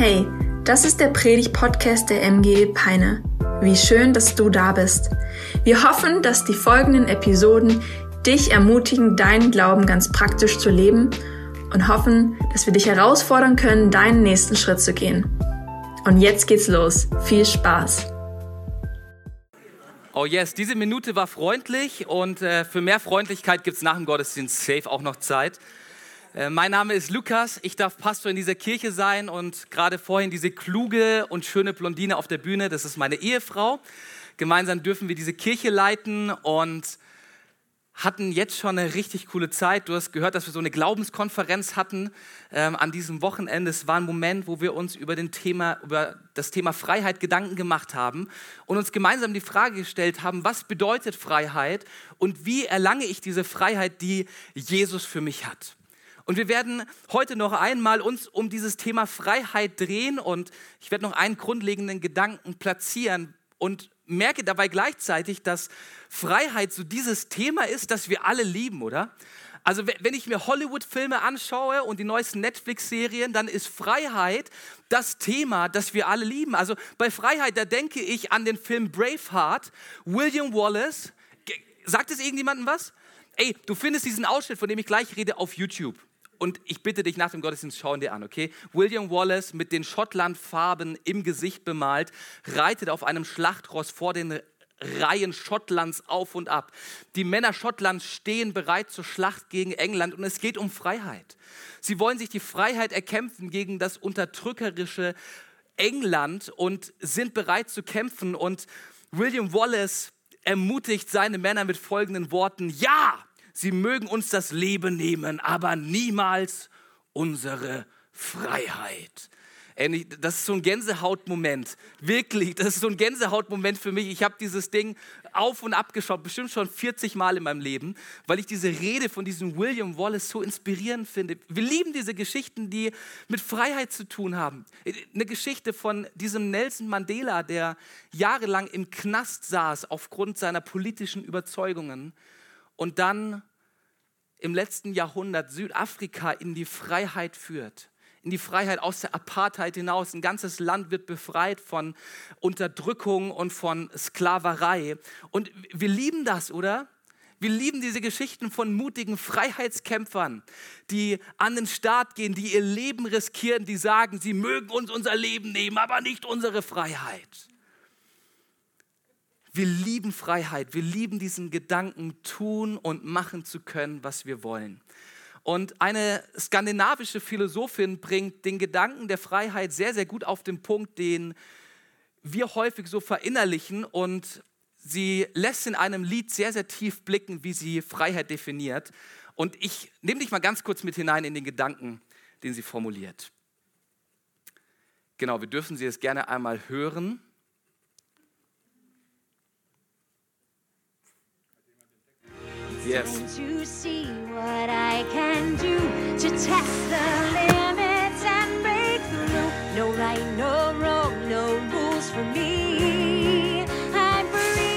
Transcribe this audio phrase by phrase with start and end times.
[0.00, 0.28] Hey,
[0.62, 3.20] das ist der Predig-Podcast der MG Peine.
[3.60, 5.10] Wie schön, dass du da bist.
[5.64, 7.82] Wir hoffen, dass die folgenden Episoden
[8.24, 11.10] dich ermutigen, deinen Glauben ganz praktisch zu leben
[11.74, 15.36] und hoffen, dass wir dich herausfordern können, deinen nächsten Schritt zu gehen.
[16.04, 17.08] Und jetzt geht's los.
[17.24, 18.06] Viel Spaß.
[20.12, 24.06] Oh yes, diese Minute war freundlich und äh, für mehr Freundlichkeit gibt es nach dem
[24.06, 25.58] Gottesdienst safe auch noch Zeit.
[26.38, 30.30] Äh, mein Name ist Lukas, ich darf Pastor in dieser Kirche sein und gerade vorhin
[30.30, 33.80] diese kluge und schöne Blondine auf der Bühne, das ist meine Ehefrau.
[34.36, 37.00] Gemeinsam dürfen wir diese Kirche leiten und
[37.92, 39.88] hatten jetzt schon eine richtig coole Zeit.
[39.88, 42.12] Du hast gehört, dass wir so eine Glaubenskonferenz hatten
[42.52, 43.72] ähm, an diesem Wochenende.
[43.72, 47.56] Es war ein Moment, wo wir uns über, den Thema, über das Thema Freiheit Gedanken
[47.56, 48.28] gemacht haben
[48.66, 51.84] und uns gemeinsam die Frage gestellt haben, was bedeutet Freiheit
[52.18, 55.77] und wie erlange ich diese Freiheit, die Jesus für mich hat.
[56.28, 61.04] Und wir werden heute noch einmal uns um dieses Thema Freiheit drehen und ich werde
[61.04, 65.70] noch einen grundlegenden Gedanken platzieren und merke dabei gleichzeitig, dass
[66.10, 69.16] Freiheit so dieses Thema ist, das wir alle lieben, oder?
[69.64, 74.50] Also wenn ich mir Hollywood-Filme anschaue und die neuesten Netflix-Serien, dann ist Freiheit
[74.90, 76.54] das Thema, das wir alle lieben.
[76.54, 79.72] Also bei Freiheit, da denke ich an den Film Braveheart,
[80.04, 81.14] William Wallace.
[81.86, 82.92] Sagt es irgendjemandem was?
[83.36, 85.96] Ey, du findest diesen Ausschnitt, von dem ich gleich rede, auf YouTube
[86.38, 88.52] und ich bitte dich nach dem Gottesdienst, schauen dir an, okay?
[88.72, 92.12] William Wallace mit den Schottlandfarben im Gesicht bemalt,
[92.46, 94.40] reitet auf einem Schlachtross vor den
[94.80, 96.72] Reihen Schottlands auf und ab.
[97.16, 101.36] Die Männer Schottlands stehen bereit zur Schlacht gegen England und es geht um Freiheit.
[101.80, 105.14] Sie wollen sich die Freiheit erkämpfen gegen das unterdrückerische
[105.76, 108.34] England und sind bereit zu kämpfen.
[108.34, 108.66] Und
[109.10, 113.18] William Wallace ermutigt seine Männer mit folgenden Worten, ja,
[113.58, 116.70] sie mögen uns das Leben nehmen, aber niemals
[117.12, 119.30] unsere Freiheit.
[120.20, 121.76] Das ist so ein Gänsehautmoment.
[122.00, 124.08] Wirklich, das ist so ein Gänsehautmoment für mich.
[124.08, 124.96] Ich habe dieses Ding
[125.32, 127.94] auf und ab geschaut, bestimmt schon 40 Mal in meinem Leben,
[128.26, 131.38] weil ich diese Rede von diesem William Wallace so inspirierend finde.
[131.48, 132.92] Wir lieben diese Geschichten, die
[133.28, 134.64] mit Freiheit zu tun haben.
[135.14, 137.76] Eine Geschichte von diesem Nelson Mandela, der
[138.12, 142.12] jahrelang im Knast saß aufgrund seiner politischen Überzeugungen
[142.74, 143.42] und dann
[144.38, 147.90] im letzten Jahrhundert Südafrika in die Freiheit führt.
[148.22, 150.14] In die Freiheit aus der Apartheid hinaus.
[150.14, 151.94] Ein ganzes Land wird befreit von
[152.40, 154.96] Unterdrückung und von Sklaverei.
[155.30, 156.88] Und wir lieben das, oder?
[157.40, 160.42] Wir lieben diese Geschichten von mutigen Freiheitskämpfern,
[160.90, 165.14] die an den Start gehen, die ihr Leben riskieren, die sagen, sie mögen uns unser
[165.14, 167.48] Leben nehmen, aber nicht unsere Freiheit.
[169.58, 174.80] Wir lieben Freiheit, wir lieben diesen Gedanken, tun und machen zu können, was wir wollen.
[175.42, 180.96] Und eine skandinavische Philosophin bringt den Gedanken der Freiheit sehr, sehr gut auf den Punkt,
[180.96, 181.34] den
[182.22, 183.84] wir häufig so verinnerlichen.
[183.84, 184.44] Und
[184.76, 188.92] sie lässt in einem Lied sehr, sehr tief blicken, wie sie Freiheit definiert.
[189.34, 192.00] Und ich nehme dich mal ganz kurz mit hinein in den Gedanken,
[192.44, 193.32] den sie formuliert.
[195.16, 197.20] Genau, wir dürfen sie jetzt gerne einmal hören.
[202.88, 203.36] Yes.
[203.36, 205.78] To see what I can do
[206.22, 209.50] to test the limits and break through.
[209.76, 213.66] No right, no wrong, no rules for me.
[213.92, 214.70] I'm free.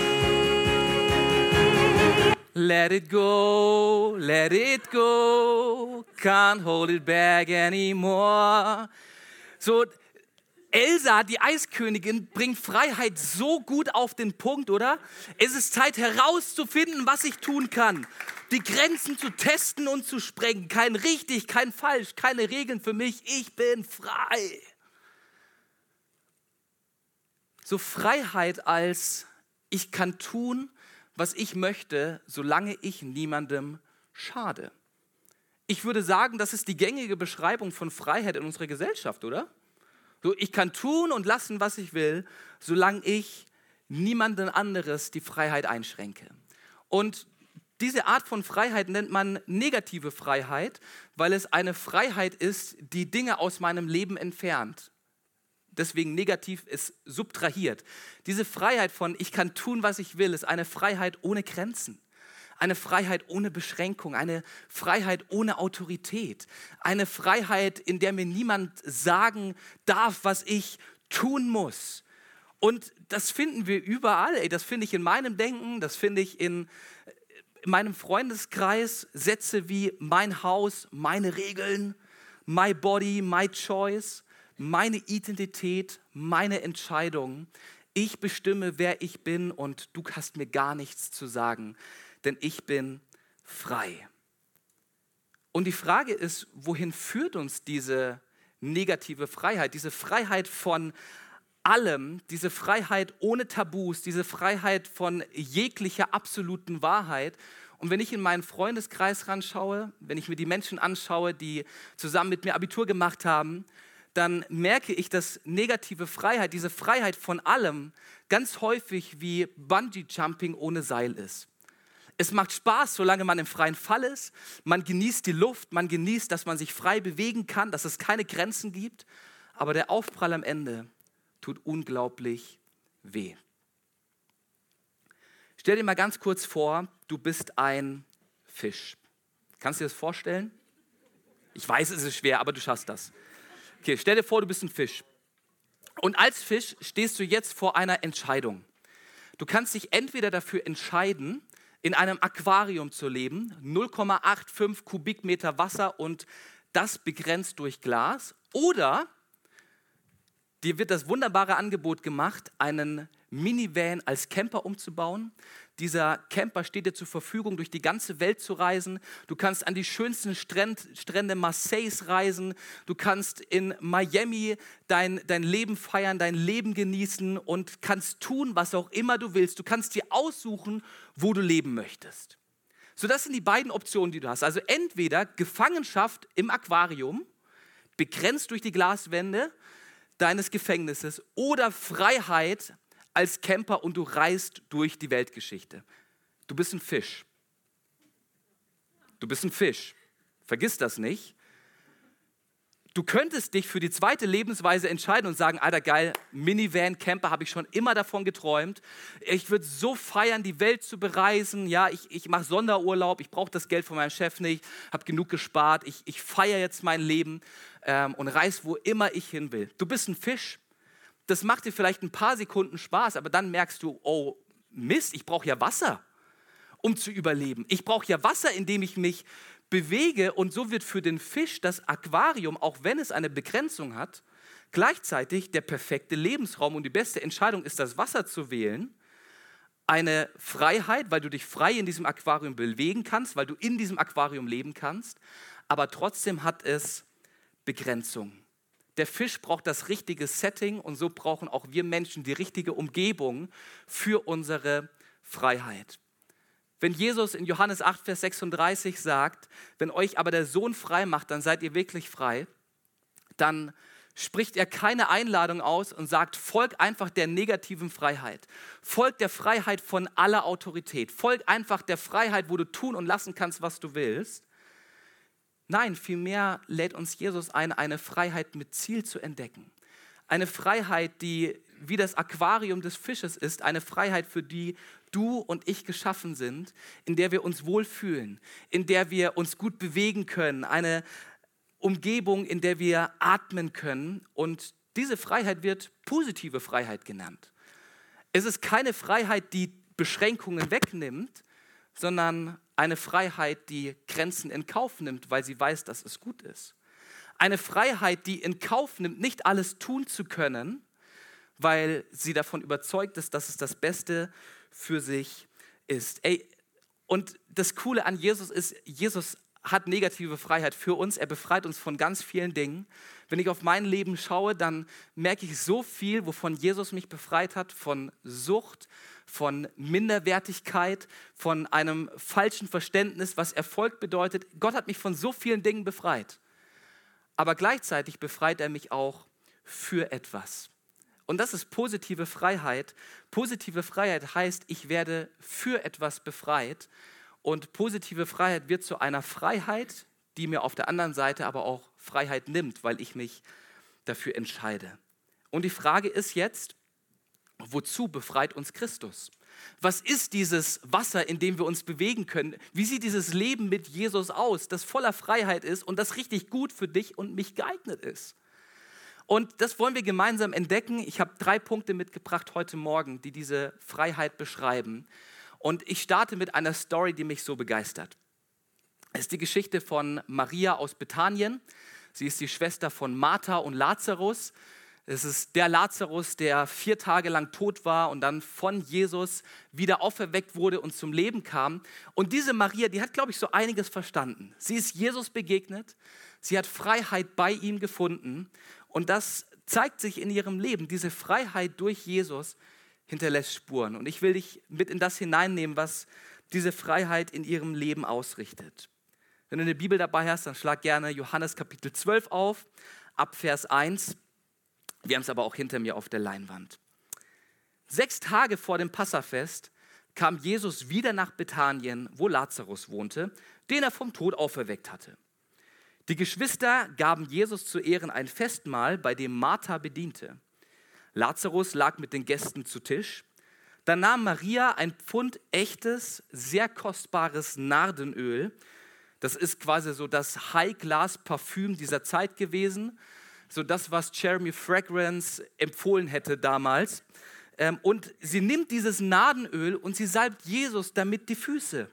[2.53, 6.03] Let it go, let it go.
[6.17, 8.89] Can't hold it back anymore.
[9.57, 9.85] So,
[10.71, 14.99] Elsa, die Eiskönigin, bringt Freiheit so gut auf den Punkt, oder?
[15.37, 18.07] Es ist Zeit herauszufinden, was ich tun kann.
[18.51, 20.67] Die Grenzen zu testen und zu sprengen.
[20.67, 23.21] Kein richtig, kein falsch, keine Regeln für mich.
[23.25, 24.61] Ich bin frei.
[27.63, 29.27] So Freiheit als
[29.69, 30.69] ich kann tun,
[31.15, 33.79] was ich möchte, solange ich niemandem
[34.13, 34.71] schade.
[35.67, 39.49] Ich würde sagen, das ist die gängige Beschreibung von Freiheit in unserer Gesellschaft, oder?
[40.23, 42.25] So, ich kann tun und lassen, was ich will,
[42.59, 43.47] solange ich
[43.87, 46.27] niemanden anderes die Freiheit einschränke.
[46.87, 47.27] Und
[47.81, 50.79] diese Art von Freiheit nennt man negative Freiheit,
[51.15, 54.91] weil es eine Freiheit ist, die Dinge aus meinem Leben entfernt.
[55.71, 57.83] Deswegen negativ ist subtrahiert.
[58.27, 61.99] Diese Freiheit von ich kann tun, was ich will, ist eine Freiheit ohne Grenzen
[62.61, 66.45] eine Freiheit ohne Beschränkung, eine Freiheit ohne Autorität,
[66.79, 69.55] eine Freiheit, in der mir niemand sagen
[69.85, 70.77] darf, was ich
[71.09, 72.03] tun muss.
[72.59, 74.35] Und das finden wir überall.
[74.35, 76.69] Ey, das finde ich in meinem Denken, das finde ich in,
[77.63, 79.07] in meinem Freundeskreis.
[79.11, 81.95] Sätze wie mein Haus, meine Regeln,
[82.45, 84.23] my body, my choice.
[84.57, 87.47] meine Identität, meine Entscheidung.
[87.95, 91.75] Ich bestimme, wer ich bin und du hast mir gar nichts zu sagen,
[92.23, 93.01] denn ich bin
[93.43, 94.07] frei.
[95.51, 98.21] Und die Frage ist, wohin führt uns diese
[98.61, 100.93] negative Freiheit, diese Freiheit von
[101.63, 107.37] allem, diese Freiheit ohne Tabus, diese Freiheit von jeglicher absoluten Wahrheit.
[107.77, 111.65] Und wenn ich in meinen Freundeskreis ranschaue, wenn ich mir die Menschen anschaue, die
[111.97, 113.65] zusammen mit mir Abitur gemacht haben,
[114.13, 117.93] dann merke ich, dass negative Freiheit, diese Freiheit von allem,
[118.29, 121.47] ganz häufig wie Bungee-Jumping ohne Seil ist.
[122.17, 124.33] Es macht Spaß, solange man im freien Fall ist.
[124.63, 128.25] Man genießt die Luft, man genießt, dass man sich frei bewegen kann, dass es keine
[128.25, 129.05] Grenzen gibt.
[129.53, 130.87] Aber der Aufprall am Ende
[131.41, 132.59] tut unglaublich
[133.03, 133.35] weh.
[135.57, 138.05] Stell dir mal ganz kurz vor, du bist ein
[138.43, 138.97] Fisch.
[139.59, 140.51] Kannst du dir das vorstellen?
[141.53, 143.11] Ich weiß, es ist schwer, aber du schaffst das.
[143.79, 145.03] Okay, stell dir vor, du bist ein Fisch.
[146.01, 148.63] Und als Fisch stehst du jetzt vor einer Entscheidung.
[149.37, 151.41] Du kannst dich entweder dafür entscheiden,
[151.81, 156.25] in einem Aquarium zu leben, 0,85 Kubikmeter Wasser und
[156.73, 159.07] das begrenzt durch Glas, oder
[160.63, 165.31] Dir wird das wunderbare Angebot gemacht, einen Minivan als Camper umzubauen.
[165.79, 168.99] Dieser Camper steht dir zur Verfügung, durch die ganze Welt zu reisen.
[169.27, 172.53] Du kannst an die schönsten Strand, Strände Marseilles reisen.
[172.85, 174.57] Du kannst in Miami
[174.87, 179.57] dein, dein Leben feiern, dein Leben genießen und kannst tun, was auch immer du willst.
[179.57, 180.83] Du kannst dir aussuchen,
[181.15, 182.37] wo du leben möchtest.
[182.95, 184.43] So, das sind die beiden Optionen, die du hast.
[184.43, 187.25] Also entweder Gefangenschaft im Aquarium,
[187.97, 189.51] begrenzt durch die Glaswände,
[190.17, 192.75] deines Gefängnisses oder Freiheit
[193.13, 195.83] als Camper und du reist durch die Weltgeschichte.
[196.47, 197.25] Du bist ein Fisch.
[199.19, 199.95] Du bist ein Fisch.
[200.45, 201.35] Vergiss das nicht.
[202.93, 207.43] Du könntest dich für die zweite Lebensweise entscheiden und sagen, alter geil, Minivan, Camper, habe
[207.43, 208.81] ich schon immer davon geträumt.
[209.21, 211.67] Ich würde so feiern, die Welt zu bereisen.
[211.67, 215.29] Ja, ich, ich mache Sonderurlaub, ich brauche das Geld von meinem Chef nicht, habe genug
[215.29, 215.87] gespart.
[215.87, 217.39] Ich, ich feiere jetzt mein Leben
[217.83, 219.69] ähm, und reise, wo immer ich hin will.
[219.77, 220.59] Du bist ein Fisch.
[221.31, 224.35] Das macht dir vielleicht ein paar Sekunden Spaß, aber dann merkst du, oh
[224.69, 226.03] Mist, ich brauche ja Wasser,
[226.81, 227.63] um zu überleben.
[227.69, 229.23] Ich brauche ja Wasser, in dem ich mich
[229.69, 234.23] bewege und so wird für den Fisch das Aquarium, auch wenn es eine Begrenzung hat,
[234.73, 238.93] gleichzeitig der perfekte Lebensraum und die beste Entscheidung ist, das Wasser zu wählen.
[239.87, 243.97] Eine Freiheit, weil du dich frei in diesem Aquarium bewegen kannst, weil du in diesem
[243.97, 245.17] Aquarium leben kannst,
[245.69, 247.05] aber trotzdem hat es
[247.63, 248.40] Begrenzung.
[248.97, 253.49] Der Fisch braucht das richtige Setting und so brauchen auch wir Menschen die richtige Umgebung
[253.87, 254.89] für unsere
[255.21, 255.99] Freiheit.
[256.81, 259.47] Wenn Jesus in Johannes 8, Vers 36 sagt,
[259.77, 262.47] wenn euch aber der Sohn frei macht, dann seid ihr wirklich frei,
[263.37, 263.71] dann
[264.15, 268.47] spricht er keine Einladung aus und sagt, folg einfach der negativen Freiheit.
[268.81, 271.11] Folg der Freiheit von aller Autorität.
[271.11, 274.43] Folg einfach der Freiheit, wo du tun und lassen kannst, was du willst.
[275.71, 279.71] Nein, vielmehr lädt uns Jesus ein, eine Freiheit mit Ziel zu entdecken.
[280.27, 284.75] Eine Freiheit, die wie das Aquarium des Fisches ist, eine Freiheit, für die
[285.11, 286.73] du und ich geschaffen sind,
[287.05, 291.05] in der wir uns wohlfühlen, in der wir uns gut bewegen können, eine
[291.79, 294.25] Umgebung, in der wir atmen können.
[294.33, 297.53] Und diese Freiheit wird positive Freiheit genannt.
[298.33, 301.45] Es ist keine Freiheit, die Beschränkungen wegnimmt,
[301.93, 306.73] sondern eine Freiheit, die Grenzen in Kauf nimmt, weil sie weiß, dass es gut ist.
[307.37, 310.81] Eine Freiheit, die in Kauf nimmt, nicht alles tun zu können,
[311.59, 314.33] weil sie davon überzeugt ist, dass es das Beste
[314.71, 315.47] für sich
[315.85, 316.25] ist.
[316.25, 316.49] Ey,
[317.05, 321.17] und das Coole an Jesus ist, Jesus hat negative Freiheit für uns.
[321.17, 322.87] Er befreit uns von ganz vielen Dingen.
[323.29, 327.55] Wenn ich auf mein Leben schaue, dann merke ich so viel, wovon Jesus mich befreit
[327.55, 328.87] hat, von Sucht,
[329.25, 334.45] von Minderwertigkeit, von einem falschen Verständnis, was Erfolg bedeutet.
[334.59, 336.39] Gott hat mich von so vielen Dingen befreit.
[337.37, 339.25] Aber gleichzeitig befreit er mich auch
[339.63, 340.69] für etwas.
[341.25, 342.93] Und das ist positive Freiheit.
[343.29, 346.89] Positive Freiheit heißt, ich werde für etwas befreit.
[347.41, 350.05] Und positive Freiheit wird zu einer Freiheit,
[350.37, 353.41] die mir auf der anderen Seite aber auch Freiheit nimmt, weil ich mich
[354.05, 354.97] dafür entscheide.
[355.49, 356.75] Und die Frage ist jetzt,
[357.59, 359.31] wozu befreit uns Christus?
[359.81, 362.55] Was ist dieses Wasser, in dem wir uns bewegen können?
[362.73, 366.71] Wie sieht dieses Leben mit Jesus aus, das voller Freiheit ist und das richtig gut
[366.71, 368.35] für dich und mich geeignet ist?
[369.25, 370.99] Und das wollen wir gemeinsam entdecken.
[370.99, 375.07] Ich habe drei Punkte mitgebracht heute Morgen, die diese Freiheit beschreiben.
[375.61, 378.17] Und ich starte mit einer Story, die mich so begeistert.
[379.13, 381.61] Es ist die Geschichte von Maria aus Bethanien.
[382.13, 384.53] Sie ist die Schwester von Martha und Lazarus.
[385.05, 390.01] Es ist der Lazarus, der vier Tage lang tot war und dann von Jesus wieder
[390.01, 391.81] auferweckt wurde und zum Leben kam.
[392.13, 394.53] Und diese Maria, die hat, glaube ich, so einiges verstanden.
[394.57, 395.95] Sie ist Jesus begegnet,
[396.39, 398.49] sie hat Freiheit bei ihm gefunden
[398.87, 400.87] und das zeigt sich in ihrem Leben.
[400.87, 402.55] Diese Freiheit durch Jesus
[403.11, 403.97] hinterlässt Spuren.
[403.97, 406.07] Und ich will dich mit in das hineinnehmen, was
[406.53, 408.87] diese Freiheit in ihrem Leben ausrichtet.
[409.49, 412.65] Wenn du eine Bibel dabei hast, dann schlag gerne Johannes Kapitel 12 auf,
[413.15, 414.15] ab Vers 1.
[415.03, 416.79] Wir haben es aber auch hinter mir auf der Leinwand.
[417.85, 419.71] Sechs Tage vor dem Passafest
[420.15, 423.29] kam Jesus wieder nach Bethanien, wo Lazarus wohnte,
[423.69, 425.17] den er vom Tod auferweckt hatte.
[426.07, 430.39] Die Geschwister gaben Jesus zu Ehren ein Festmahl, bei dem Martha bediente.
[431.13, 433.23] Lazarus lag mit den Gästen zu Tisch.
[433.85, 438.51] Dann nahm Maria ein Pfund echtes, sehr kostbares Nardenöl.
[439.19, 442.97] Das ist quasi so das High-Class-Parfüm dieser Zeit gewesen
[443.51, 447.03] so das, was Jeremy Fragrance empfohlen hätte damals.
[447.57, 451.89] Ähm, und sie nimmt dieses Nadenöl und sie salbt Jesus damit die Füße.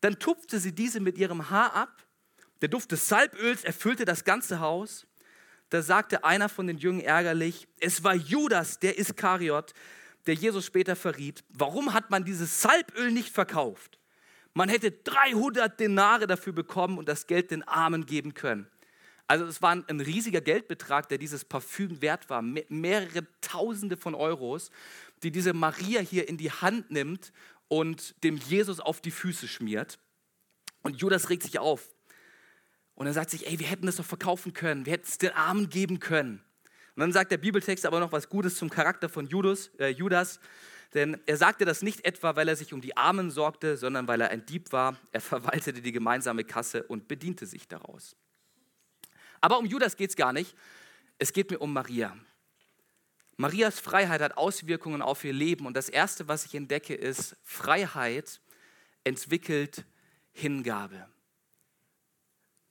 [0.00, 2.02] Dann tupfte sie diese mit ihrem Haar ab.
[2.62, 5.06] Der Duft des Salböls erfüllte das ganze Haus.
[5.70, 9.74] Da sagte einer von den Jüngern ärgerlich, es war Judas, der Iskariot,
[10.26, 11.44] der Jesus später verriet.
[11.50, 13.98] Warum hat man dieses Salböl nicht verkauft?
[14.54, 18.66] Man hätte 300 Denare dafür bekommen und das Geld den Armen geben können.
[19.26, 24.70] Also es war ein riesiger Geldbetrag, der dieses Parfüm wert war, mehrere Tausende von Euros,
[25.22, 27.30] die diese Maria hier in die Hand nimmt
[27.68, 29.98] und dem Jesus auf die Füße schmiert.
[30.82, 31.90] Und Judas regt sich auf.
[32.98, 35.30] Und er sagt sich, ey, wir hätten das doch verkaufen können, wir hätten es den
[35.30, 36.42] Armen geben können.
[36.96, 40.40] Und dann sagt der Bibeltext aber noch was Gutes zum Charakter von Judas, äh, Judas.
[40.94, 44.20] Denn er sagte das nicht etwa, weil er sich um die Armen sorgte, sondern weil
[44.20, 44.96] er ein Dieb war.
[45.12, 48.16] Er verwaltete die gemeinsame Kasse und bediente sich daraus.
[49.40, 50.56] Aber um Judas geht es gar nicht.
[51.18, 52.16] Es geht mir um Maria.
[53.36, 55.66] Marias Freiheit hat Auswirkungen auf ihr Leben.
[55.66, 58.40] Und das Erste, was ich entdecke, ist, Freiheit
[59.04, 59.84] entwickelt
[60.32, 61.06] Hingabe.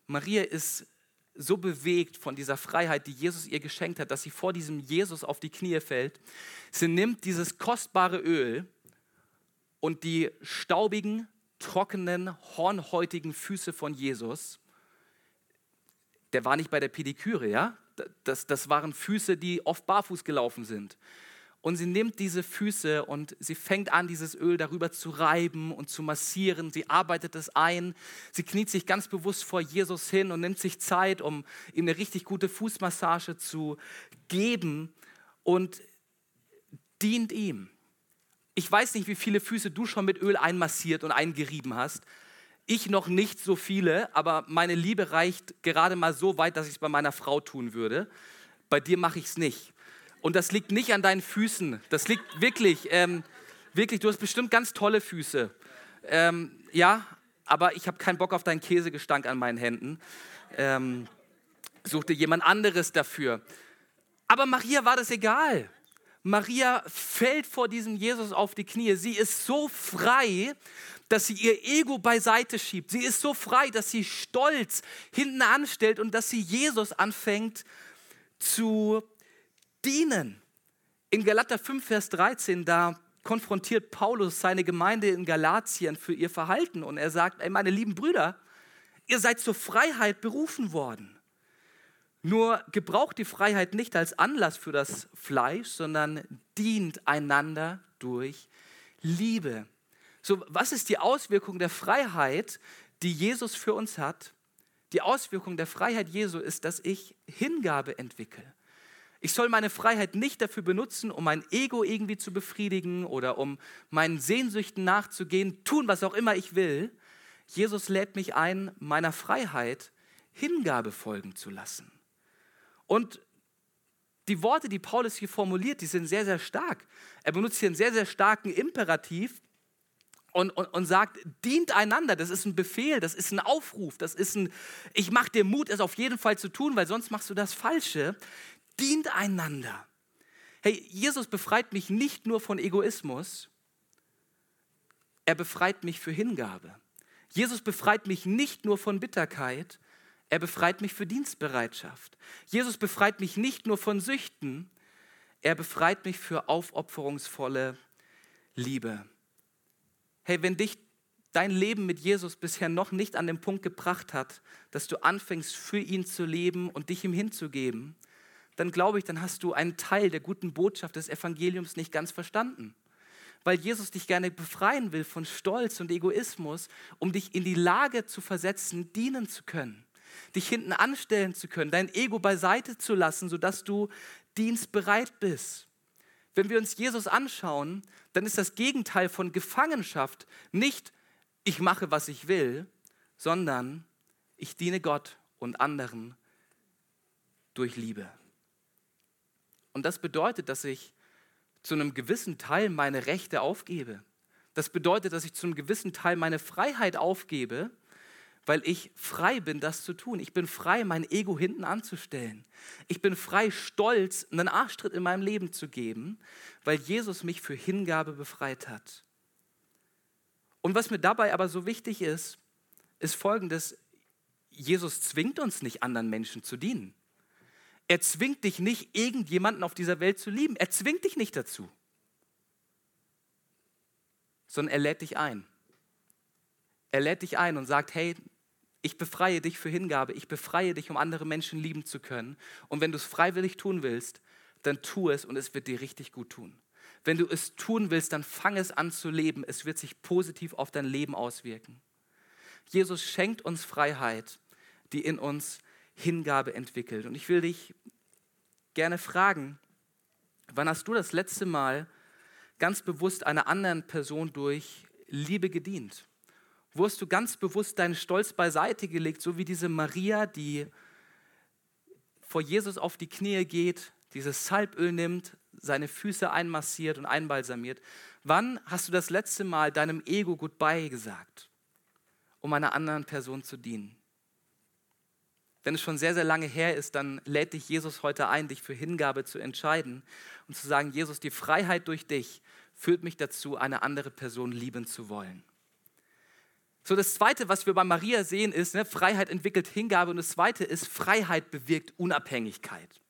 [0.08, 0.88] Maria ist
[1.36, 5.24] so bewegt von dieser Freiheit, die Jesus ihr geschenkt hat, dass sie vor diesem Jesus
[5.24, 6.20] auf die Knie fällt.
[6.72, 8.66] Sie nimmt dieses kostbare Öl
[9.80, 11.28] und die staubigen,
[11.60, 14.60] trockenen, hornhäutigen Füße von Jesus
[16.34, 17.78] der war nicht bei der Pediküre, ja?
[18.24, 20.98] Das, das waren Füße, die oft barfuß gelaufen sind.
[21.68, 25.90] Und sie nimmt diese Füße und sie fängt an, dieses Öl darüber zu reiben und
[25.90, 26.72] zu massieren.
[26.72, 27.94] Sie arbeitet es ein.
[28.32, 31.44] Sie kniet sich ganz bewusst vor Jesus hin und nimmt sich Zeit, um
[31.74, 33.76] ihm eine richtig gute Fußmassage zu
[34.30, 34.94] geben
[35.44, 35.82] und
[37.02, 37.70] dient ihm.
[38.56, 42.06] Ich weiß nicht, wie viele Füße du schon mit Öl einmassiert und eingerieben hast,
[42.66, 46.76] ich noch nicht so viele, aber meine Liebe reicht gerade mal so weit, dass ich
[46.76, 48.10] es bei meiner Frau tun würde.
[48.70, 49.74] Bei dir mache ich es nicht.
[50.22, 51.82] Und das liegt nicht an deinen Füßen.
[51.90, 53.24] Das liegt wirklich, ähm,
[53.74, 55.52] wirklich, du hast bestimmt ganz tolle Füße.
[56.04, 57.06] Ähm, ja,
[57.46, 60.00] aber ich habe keinen Bock auf deinen Käsegestank an meinen Händen.
[60.58, 61.08] Ähm,
[61.84, 63.42] such jemand anderes dafür.
[64.28, 65.70] Aber Maria war das egal.
[66.24, 68.96] Maria fällt vor diesem Jesus auf die Knie.
[68.96, 70.54] Sie ist so frei,
[71.08, 72.92] dass sie ihr Ego beiseite schiebt.
[72.92, 74.82] Sie ist so frei, dass sie Stolz
[75.14, 77.64] hinten anstellt und dass sie Jesus anfängt
[78.40, 79.04] zu
[79.84, 80.42] dienen.
[81.10, 86.84] In Galater 5, Vers 13, da konfrontiert Paulus seine Gemeinde in Galatien für ihr Verhalten
[86.84, 88.40] und er sagt, ey, meine lieben Brüder,
[89.06, 91.18] ihr seid zur Freiheit berufen worden.
[92.22, 96.24] Nur gebraucht die Freiheit nicht als Anlass für das Fleisch, sondern
[96.58, 98.50] dient einander durch
[99.02, 99.68] Liebe.
[100.22, 102.60] So, was ist die Auswirkung der Freiheit,
[103.02, 104.34] die Jesus für uns hat?
[104.94, 108.54] Die Auswirkung der Freiheit Jesu ist, dass ich Hingabe entwickle.
[109.28, 113.58] Ich soll meine Freiheit nicht dafür benutzen, um mein Ego irgendwie zu befriedigen oder um
[113.90, 116.98] meinen Sehnsüchten nachzugehen, tun, was auch immer ich will.
[117.46, 119.92] Jesus lädt mich ein, meiner Freiheit
[120.32, 121.92] Hingabe folgen zu lassen.
[122.86, 123.20] Und
[124.30, 126.88] die Worte, die Paulus hier formuliert, die sind sehr, sehr stark.
[127.24, 129.42] Er benutzt hier einen sehr, sehr starken Imperativ,
[130.38, 132.16] und, und, und sagt, dient einander.
[132.16, 134.54] Das ist ein Befehl, das ist ein Aufruf, das ist ein,
[134.94, 137.54] ich mache dir Mut, es auf jeden Fall zu tun, weil sonst machst du das
[137.54, 138.16] Falsche.
[138.80, 139.88] Dient einander.
[140.62, 143.50] Hey, Jesus befreit mich nicht nur von Egoismus,
[145.26, 146.80] er befreit mich für Hingabe.
[147.32, 149.80] Jesus befreit mich nicht nur von Bitterkeit,
[150.30, 152.18] er befreit mich für Dienstbereitschaft.
[152.48, 154.70] Jesus befreit mich nicht nur von Süchten,
[155.42, 157.78] er befreit mich für aufopferungsvolle
[158.56, 159.08] Liebe
[160.28, 160.78] hey, wenn dich
[161.32, 164.42] dein Leben mit Jesus bisher noch nicht an den Punkt gebracht hat,
[164.72, 167.96] dass du anfängst, für ihn zu leben und dich ihm hinzugeben,
[168.58, 172.12] dann glaube ich, dann hast du einen Teil der guten Botschaft des Evangeliums nicht ganz
[172.12, 172.76] verstanden.
[173.44, 178.06] Weil Jesus dich gerne befreien will von Stolz und Egoismus, um dich in die Lage
[178.08, 179.86] zu versetzen, dienen zu können,
[180.36, 183.90] dich hinten anstellen zu können, dein Ego beiseite zu lassen, sodass du
[184.38, 185.68] dienstbereit bist.
[186.34, 187.84] Wenn wir uns Jesus anschauen,
[188.14, 190.92] dann ist das Gegenteil von Gefangenschaft nicht,
[191.44, 192.68] ich mache, was ich will,
[193.18, 193.86] sondern
[194.36, 196.18] ich diene Gott und anderen
[197.54, 198.12] durch Liebe.
[199.78, 200.92] Und das bedeutet, dass ich
[201.62, 204.02] zu einem gewissen Teil meine Rechte aufgebe.
[204.56, 207.70] Das bedeutet, dass ich zu einem gewissen Teil meine Freiheit aufgebe,
[208.48, 210.20] weil ich frei bin, das zu tun.
[210.20, 212.44] Ich bin frei, mein Ego hinten anzustellen.
[212.88, 216.18] Ich bin frei, stolz, einen Arschtritt in meinem Leben zu geben,
[216.64, 219.04] weil Jesus mich für Hingabe befreit hat.
[220.62, 222.40] Und was mir dabei aber so wichtig ist,
[222.98, 223.78] ist folgendes.
[224.50, 226.96] Jesus zwingt uns nicht, anderen Menschen zu dienen.
[227.88, 230.56] Er zwingt dich nicht, irgendjemanden auf dieser Welt zu lieben.
[230.58, 231.70] Er zwingt dich nicht dazu.
[234.48, 235.46] Sondern er lädt dich ein.
[236.92, 238.16] Er lädt dich ein und sagt, hey,
[238.82, 242.38] ich befreie dich für Hingabe, ich befreie dich, um andere Menschen lieben zu können.
[242.68, 244.22] Und wenn du es freiwillig tun willst,
[244.64, 246.58] dann tu es und es wird dir richtig gut tun.
[247.04, 249.44] Wenn du es tun willst, dann fang es an zu leben.
[249.46, 251.82] Es wird sich positiv auf dein Leben auswirken.
[252.70, 254.40] Jesus schenkt uns Freiheit,
[254.92, 255.60] die in uns
[256.00, 257.08] Hingabe entwickelt.
[257.08, 257.74] Und ich will dich
[258.76, 259.58] gerne fragen,
[260.54, 261.88] wann hast du das letzte Mal
[262.60, 266.08] ganz bewusst einer anderen Person durch Liebe gedient?
[266.74, 270.68] Wo hast du ganz bewusst deinen Stolz beiseite gelegt, so wie diese Maria, die
[272.22, 277.82] vor Jesus auf die Knie geht, dieses Salböl nimmt, seine Füße einmassiert und einbalsamiert.
[278.24, 281.50] Wann hast du das letzte Mal deinem Ego Goodbye gesagt,
[282.40, 283.97] um einer anderen Person zu dienen?
[285.68, 288.62] Wenn es schon sehr, sehr lange her ist, dann lädt dich Jesus heute ein, dich
[288.62, 290.02] für Hingabe zu entscheiden
[290.48, 292.42] und zu sagen, Jesus, die Freiheit durch dich
[292.74, 295.44] führt mich dazu, eine andere Person lieben zu wollen.
[296.86, 300.30] So, das Zweite, was wir bei Maria sehen, ist, ne, Freiheit entwickelt Hingabe und das
[300.30, 303.02] Zweite ist, Freiheit bewirkt Unabhängigkeit.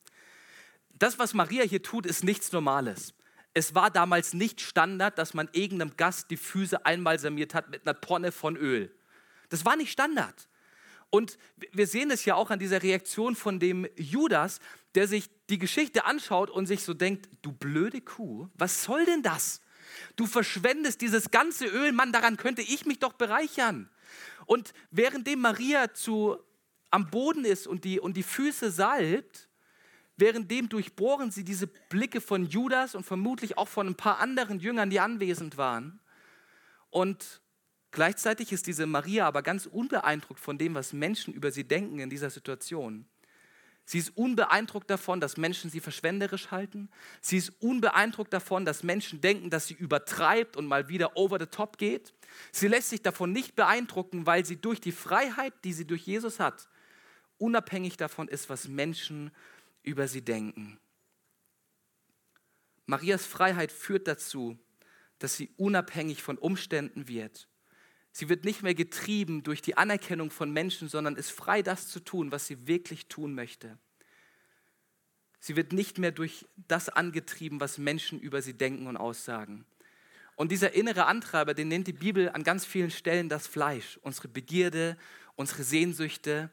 [0.98, 3.14] Das, was Maria hier tut, ist nichts Normales.
[3.54, 8.02] Es war damals nicht Standard, dass man irgendeinem Gast die Füße einbalsamiert hat mit einer
[8.02, 8.92] Tonne von Öl.
[9.50, 10.48] Das war nicht Standard.
[11.10, 11.38] Und
[11.72, 14.60] wir sehen es ja auch an dieser Reaktion von dem Judas,
[14.96, 19.24] der sich die Geschichte anschaut und sich so denkt, du blöde Kuh, was soll denn
[19.24, 19.62] das?
[20.16, 23.90] Du verschwendest dieses ganze Öl, Mann, daran könnte ich mich doch bereichern.
[24.46, 26.38] Und währenddem Maria zu,
[26.92, 29.48] am Boden ist und die, und die Füße salbt,
[30.18, 34.90] währenddem durchbohren sie diese Blicke von Judas und vermutlich auch von ein paar anderen Jüngern,
[34.90, 36.02] die anwesend waren.
[36.90, 37.42] Und
[37.98, 42.12] gleichzeitig ist diese Maria aber ganz unbeeindruckt von dem, was Menschen über sie denken in
[42.12, 43.08] dieser Situation.
[43.86, 46.90] Sie ist unbeeindruckt davon, dass Menschen sie verschwenderisch halten.
[47.22, 51.48] Sie ist unbeeindruckt davon, dass Menschen denken, dass sie übertreibt und mal wieder over the
[51.48, 52.14] top geht.
[52.52, 56.40] Sie lässt sich davon nicht beeindrucken, weil sie durch die Freiheit, die sie durch Jesus
[56.40, 56.70] hat,
[57.40, 59.32] unabhängig davon ist, was Menschen
[59.82, 60.80] über sie denken.
[62.86, 64.60] Marias Freiheit führt dazu,
[65.18, 67.48] dass sie unabhängig von Umständen wird
[68.18, 72.00] Sie wird nicht mehr getrieben durch die Anerkennung von Menschen, sondern ist frei, das zu
[72.00, 73.78] tun, was sie wirklich tun möchte.
[75.40, 79.68] Sie wird nicht mehr durch das angetrieben, was Menschen über sie denken und aussagen.
[80.36, 84.30] Und dieser innere Antreiber, den nennt die Bibel an ganz vielen Stellen das Fleisch, unsere
[84.30, 84.98] Begierde,
[85.36, 86.50] unsere Sehnsüchte,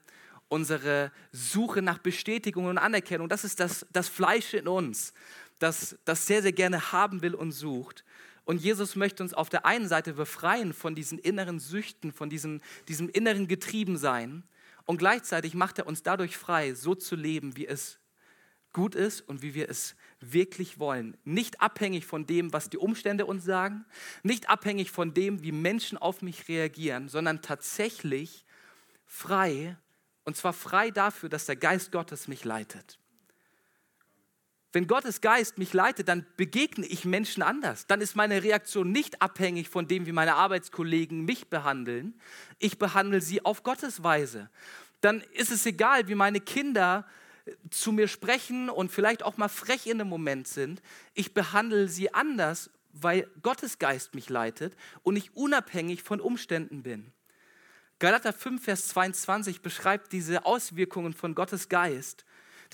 [0.48, 3.31] unsere Suche nach Bestätigung und Anerkennung.
[3.31, 5.14] Das ist das, das Fleisch in uns,
[5.61, 8.05] das, das sehr, sehr gerne haben will und sucht.
[8.44, 12.61] Und Jesus möchte uns auf der einen Seite befreien von diesen inneren Süchten, von diesem,
[12.88, 14.42] diesem inneren Getriebensein.
[14.85, 17.98] Und gleichzeitig macht er uns dadurch frei, so zu leben, wie es
[18.74, 21.16] gut ist und wie wir es wirklich wollen.
[21.24, 23.87] Nicht abhängig von dem, was die Umstände uns sagen,
[24.22, 28.44] nicht abhängig von dem, wie Menschen auf mich reagieren, sondern tatsächlich
[29.07, 29.78] frei.
[30.24, 32.98] Und zwar frei dafür, dass der Geist Gottes mich leitet.
[34.74, 37.87] Wenn Gottes Geist mich leitet, dann begegne ich Menschen anders.
[37.87, 42.20] Dann ist meine Reaktion nicht abhängig von dem, wie meine Arbeitskollegen mich behandeln.
[42.58, 44.50] Ich behandle sie auf Gottes Weise.
[45.00, 47.06] Dann ist es egal, wie meine Kinder
[47.44, 50.82] äh, zu mir sprechen und vielleicht auch mal frech in dem Moment sind.
[51.14, 57.12] Ich behandle sie anders, weil Gottes Geist mich leitet und ich unabhängig von Umständen bin.
[58.00, 62.24] Galater 5, Vers 22 beschreibt diese Auswirkungen von Gottes Geist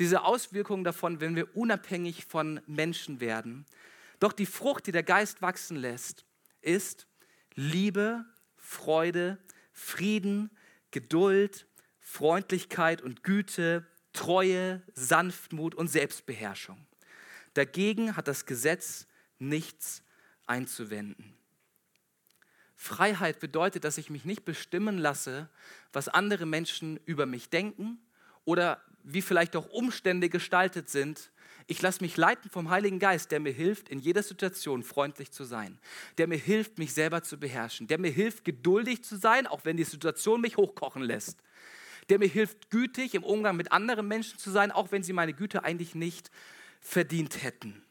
[0.00, 3.66] diese Auswirkungen davon, wenn wir unabhängig von Menschen werden.
[4.18, 6.24] Doch die Frucht, die der Geist wachsen lässt,
[6.62, 7.06] ist
[7.54, 8.24] Liebe,
[8.56, 9.38] Freude,
[9.72, 10.50] Frieden,
[10.90, 11.66] Geduld,
[12.00, 16.78] Freundlichkeit und Güte, Treue, Sanftmut und Selbstbeherrschung.
[17.54, 19.06] Dagegen hat das Gesetz
[19.38, 20.02] nichts
[20.46, 21.34] einzuwenden.
[22.74, 25.50] Freiheit bedeutet, dass ich mich nicht bestimmen lasse,
[25.92, 27.98] was andere Menschen über mich denken
[28.46, 31.30] oder wie vielleicht auch Umstände gestaltet sind.
[31.66, 35.44] Ich lasse mich leiten vom Heiligen Geist, der mir hilft, in jeder Situation freundlich zu
[35.44, 35.78] sein,
[36.18, 39.76] der mir hilft, mich selber zu beherrschen, der mir hilft, geduldig zu sein, auch wenn
[39.76, 41.38] die Situation mich hochkochen lässt,
[42.08, 45.32] der mir hilft, gütig im Umgang mit anderen Menschen zu sein, auch wenn sie meine
[45.32, 46.30] Güte eigentlich nicht
[46.80, 47.82] verdient hätten.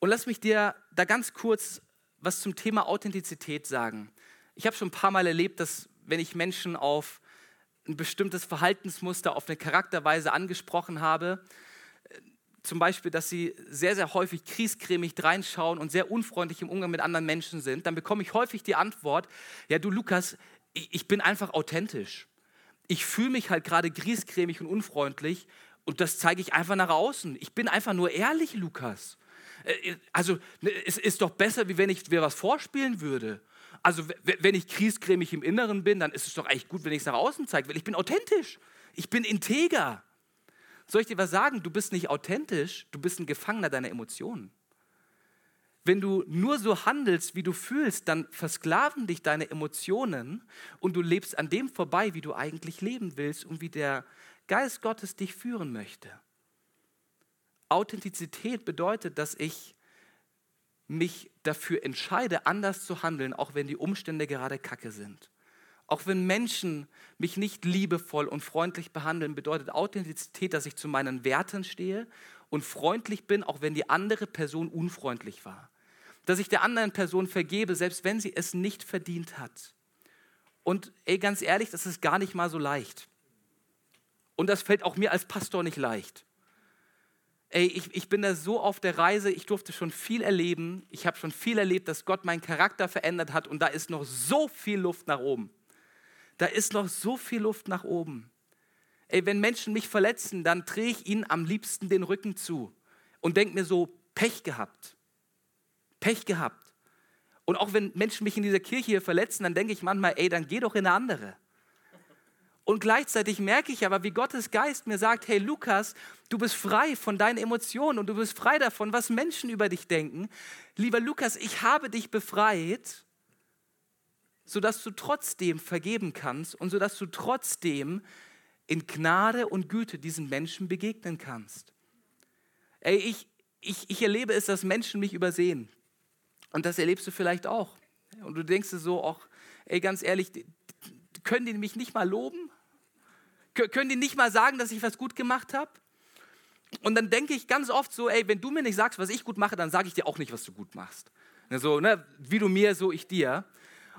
[0.00, 1.82] Und lass mich dir da ganz kurz
[2.20, 4.10] was zum Thema Authentizität sagen.
[4.54, 7.20] Ich habe schon ein paar Mal erlebt, dass wenn ich Menschen auf
[7.88, 11.42] ein bestimmtes Verhaltensmuster, auf eine Charakterweise angesprochen habe,
[12.62, 17.00] zum Beispiel, dass sie sehr, sehr häufig kriescremig reinschauen und sehr unfreundlich im Umgang mit
[17.00, 19.28] anderen Menschen sind, dann bekomme ich häufig die Antwort,
[19.68, 20.36] ja du Lukas,
[20.72, 22.28] ich bin einfach authentisch.
[22.86, 25.46] Ich fühle mich halt gerade griescremig und unfreundlich
[25.84, 27.36] und das zeige ich einfach nach außen.
[27.40, 29.16] Ich bin einfach nur ehrlich, Lukas.
[29.64, 33.40] Äh, also ne, es ist doch besser, wie wenn ich mir was vorspielen würde.
[33.82, 37.00] Also wenn ich kriescremig im Inneren bin, dann ist es doch echt gut, wenn ich
[37.00, 38.58] es nach außen zeige, weil ich bin authentisch.
[38.94, 40.04] Ich bin integer.
[40.86, 41.62] Soll ich dir was sagen?
[41.62, 44.50] Du bist nicht authentisch, du bist ein Gefangener deiner Emotionen.
[45.84, 50.44] Wenn du nur so handelst, wie du fühlst, dann versklaven dich deine Emotionen
[50.78, 54.04] und du lebst an dem vorbei, wie du eigentlich leben willst und wie der
[54.46, 56.10] Geist Gottes dich führen möchte.
[57.70, 59.74] Authentizität bedeutet, dass ich
[60.86, 65.30] mich dafür entscheide, anders zu handeln, auch wenn die Umstände gerade kacke sind.
[65.86, 66.86] Auch wenn Menschen
[67.18, 72.06] mich nicht liebevoll und freundlich behandeln, bedeutet Authentizität, dass ich zu meinen Werten stehe
[72.48, 75.70] und freundlich bin, auch wenn die andere Person unfreundlich war.
[76.26, 79.74] Dass ich der anderen Person vergebe, selbst wenn sie es nicht verdient hat.
[80.62, 83.08] Und ey, ganz ehrlich, das ist gar nicht mal so leicht.
[84.36, 86.24] Und das fällt auch mir als Pastor nicht leicht.
[87.52, 90.86] Ey, ich, ich bin da so auf der Reise, ich durfte schon viel erleben.
[90.88, 94.04] Ich habe schon viel erlebt, dass Gott meinen Charakter verändert hat und da ist noch
[94.04, 95.50] so viel Luft nach oben.
[96.38, 98.30] Da ist noch so viel Luft nach oben.
[99.08, 102.72] Ey, wenn Menschen mich verletzen, dann drehe ich ihnen am liebsten den Rücken zu
[103.20, 104.96] und denke mir so, Pech gehabt.
[105.98, 106.72] Pech gehabt.
[107.44, 110.28] Und auch wenn Menschen mich in dieser Kirche hier verletzen, dann denke ich manchmal, ey,
[110.28, 111.36] dann geh doch in eine andere.
[112.64, 115.94] Und gleichzeitig merke ich aber, wie Gottes Geist mir sagt, hey Lukas,
[116.28, 119.88] du bist frei von deinen Emotionen und du bist frei davon, was Menschen über dich
[119.88, 120.28] denken.
[120.76, 123.04] Lieber Lukas, ich habe dich befreit,
[124.44, 128.02] sodass du trotzdem vergeben kannst und sodass du trotzdem
[128.66, 131.72] in Gnade und Güte diesen Menschen begegnen kannst.
[132.80, 133.26] Ey, ich,
[133.60, 135.68] ich, ich erlebe es, dass Menschen mich übersehen.
[136.52, 137.76] Und das erlebst du vielleicht auch.
[138.22, 139.20] Und du denkst dir so, auch,
[139.66, 140.30] ey, ganz ehrlich,
[141.22, 142.49] können die mich nicht mal loben?
[143.68, 145.70] Können die nicht mal sagen, dass ich was gut gemacht habe?
[146.82, 149.24] Und dann denke ich ganz oft so, ey, wenn du mir nicht sagst, was ich
[149.24, 151.10] gut mache, dann sage ich dir auch nicht, was du gut machst.
[151.50, 153.44] So, ne, wie du mir, so ich dir.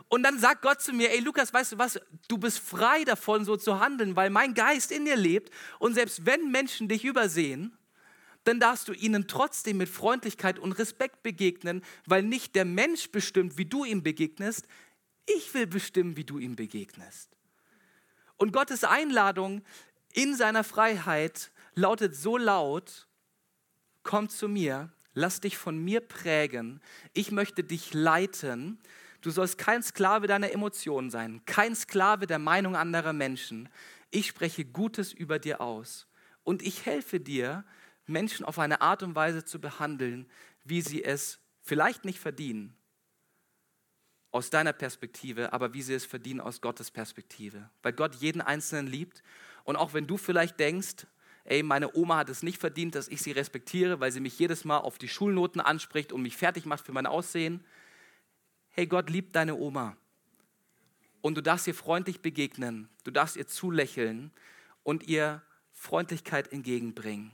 [0.07, 3.45] Und dann sagt Gott zu mir, ey Lukas, weißt du was, du bist frei davon,
[3.45, 5.53] so zu handeln, weil mein Geist in dir lebt.
[5.79, 7.77] Und selbst wenn Menschen dich übersehen,
[8.43, 13.57] dann darfst du ihnen trotzdem mit Freundlichkeit und Respekt begegnen, weil nicht der Mensch bestimmt,
[13.57, 14.67] wie du ihm begegnest,
[15.25, 17.29] ich will bestimmen, wie du ihm begegnest.
[18.41, 19.61] Und Gottes Einladung
[20.13, 23.07] in seiner Freiheit lautet so laut,
[24.01, 26.81] komm zu mir, lass dich von mir prägen,
[27.13, 28.79] ich möchte dich leiten.
[29.21, 33.69] Du sollst kein Sklave deiner Emotionen sein, kein Sklave der Meinung anderer Menschen.
[34.09, 36.07] Ich spreche Gutes über dir aus
[36.43, 37.63] und ich helfe dir,
[38.07, 40.27] Menschen auf eine Art und Weise zu behandeln,
[40.63, 42.75] wie sie es vielleicht nicht verdienen,
[44.31, 47.69] aus deiner Perspektive, aber wie sie es verdienen aus Gottes Perspektive.
[47.81, 49.23] Weil Gott jeden Einzelnen liebt.
[49.63, 51.05] Und auch wenn du vielleicht denkst,
[51.43, 54.63] ey, meine Oma hat es nicht verdient, dass ich sie respektiere, weil sie mich jedes
[54.63, 57.63] Mal auf die Schulnoten anspricht und mich fertig macht für mein Aussehen.
[58.69, 59.97] Hey, Gott liebt deine Oma.
[61.21, 64.31] Und du darfst ihr freundlich begegnen, du darfst ihr zulächeln
[64.83, 67.31] und ihr Freundlichkeit entgegenbringen.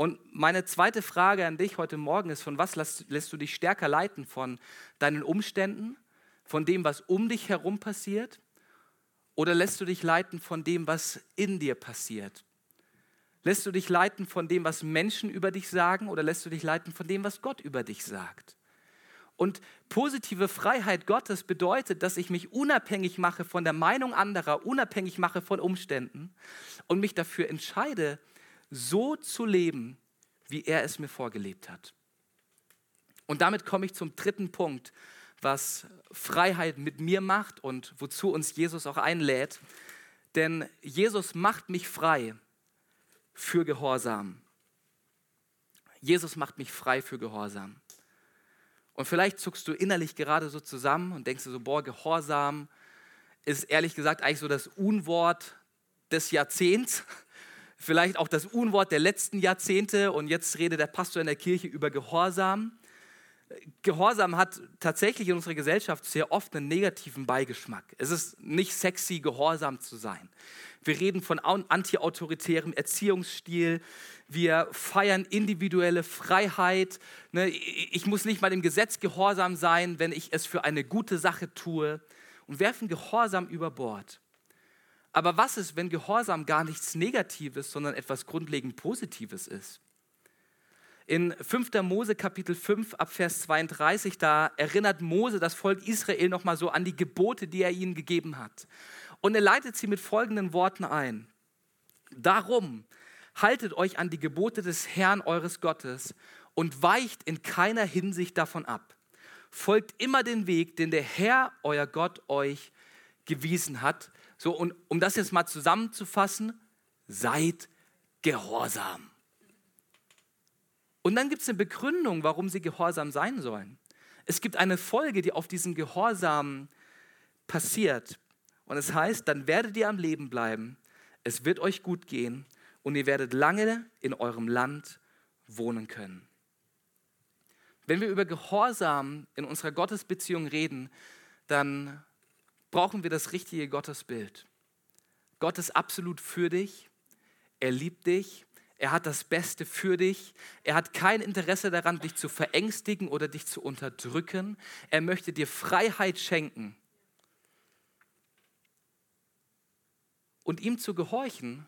[0.00, 3.54] Und meine zweite Frage an dich heute Morgen ist, von was lässt, lässt, du dich
[3.54, 4.24] stärker leiten?
[4.24, 4.58] Von
[4.98, 5.98] deinen Umständen,
[6.42, 8.40] von dem, was um dich herum passiert?
[9.34, 12.46] Oder lässt du dich leiten von dem, was in dir passiert?
[13.42, 16.08] Lässt du dich leiten von dem, was Menschen über dich sagen?
[16.08, 18.56] Oder lässt du dich leiten von dem, was Gott über dich sagt?
[19.36, 19.60] Und
[19.90, 25.42] positive Freiheit Gottes bedeutet, dass ich mich unabhängig mache von der Meinung anderer, unabhängig mache
[25.42, 26.34] von Umständen
[26.86, 28.18] und mich dafür entscheide,
[28.70, 29.98] so zu leben,
[30.48, 31.94] wie er es mir vorgelebt hat.
[33.26, 34.92] Und damit komme ich zum dritten Punkt,
[35.40, 39.60] was Freiheit mit mir macht und wozu uns Jesus auch einlädt.
[40.34, 42.34] Denn Jesus macht mich frei
[43.32, 44.40] für Gehorsam.
[46.00, 47.80] Jesus macht mich frei für Gehorsam.
[48.94, 52.68] Und vielleicht zuckst du innerlich gerade so zusammen und denkst dir so, boah, Gehorsam
[53.44, 55.56] ist ehrlich gesagt eigentlich so das Unwort
[56.10, 57.04] des Jahrzehnts,
[57.80, 61.66] vielleicht auch das Unwort der letzten Jahrzehnte und jetzt redet der Pastor in der Kirche
[61.66, 62.72] über Gehorsam.
[63.82, 67.84] Gehorsam hat tatsächlich in unserer Gesellschaft sehr oft einen negativen Beigeschmack.
[67.96, 70.28] Es ist nicht sexy, gehorsam zu sein.
[70.84, 73.80] Wir reden von antiautoritärem Erziehungsstil.
[74.28, 77.00] Wir feiern individuelle Freiheit.
[77.32, 81.18] Ne, ich muss nicht mal dem Gesetz gehorsam sein, wenn ich es für eine gute
[81.18, 82.00] Sache tue.
[82.46, 84.20] Und werfen Gehorsam über Bord.
[85.12, 89.80] Aber was ist, wenn Gehorsam gar nichts Negatives, sondern etwas grundlegend Positives ist?
[91.06, 91.72] In 5.
[91.82, 96.84] Mose Kapitel 5 ab Vers 32, da erinnert Mose das Volk Israel nochmal so an
[96.84, 98.68] die Gebote, die er ihnen gegeben hat.
[99.20, 101.26] Und er leitet sie mit folgenden Worten ein.
[102.16, 102.84] Darum
[103.34, 106.14] haltet euch an die Gebote des Herrn eures Gottes
[106.54, 108.96] und weicht in keiner Hinsicht davon ab.
[109.50, 112.70] Folgt immer den Weg, den der Herr, euer Gott, euch
[113.24, 114.10] gewiesen hat.
[114.42, 116.58] So, und um das jetzt mal zusammenzufassen,
[117.06, 117.68] seid
[118.22, 119.10] gehorsam.
[121.02, 123.78] Und dann gibt es eine Begründung, warum sie gehorsam sein sollen.
[124.24, 126.70] Es gibt eine Folge, die auf diesen Gehorsam
[127.48, 128.18] passiert.
[128.64, 130.78] Und es heißt, dann werdet ihr am Leben bleiben,
[131.22, 132.46] es wird euch gut gehen
[132.80, 135.00] und ihr werdet lange in eurem Land
[135.48, 136.26] wohnen können.
[137.84, 140.88] Wenn wir über Gehorsam in unserer Gottesbeziehung reden,
[141.46, 142.02] dann
[142.70, 144.46] brauchen wir das richtige Gottesbild.
[145.38, 146.88] Gott ist absolut für dich,
[147.60, 148.46] er liebt dich
[148.80, 150.32] er hat das Beste für dich.
[150.64, 154.56] Er hat kein Interesse daran, dich zu verängstigen oder dich zu unterdrücken.
[154.88, 156.74] Er möchte dir Freiheit schenken.
[160.42, 161.66] Und ihm zu gehorchen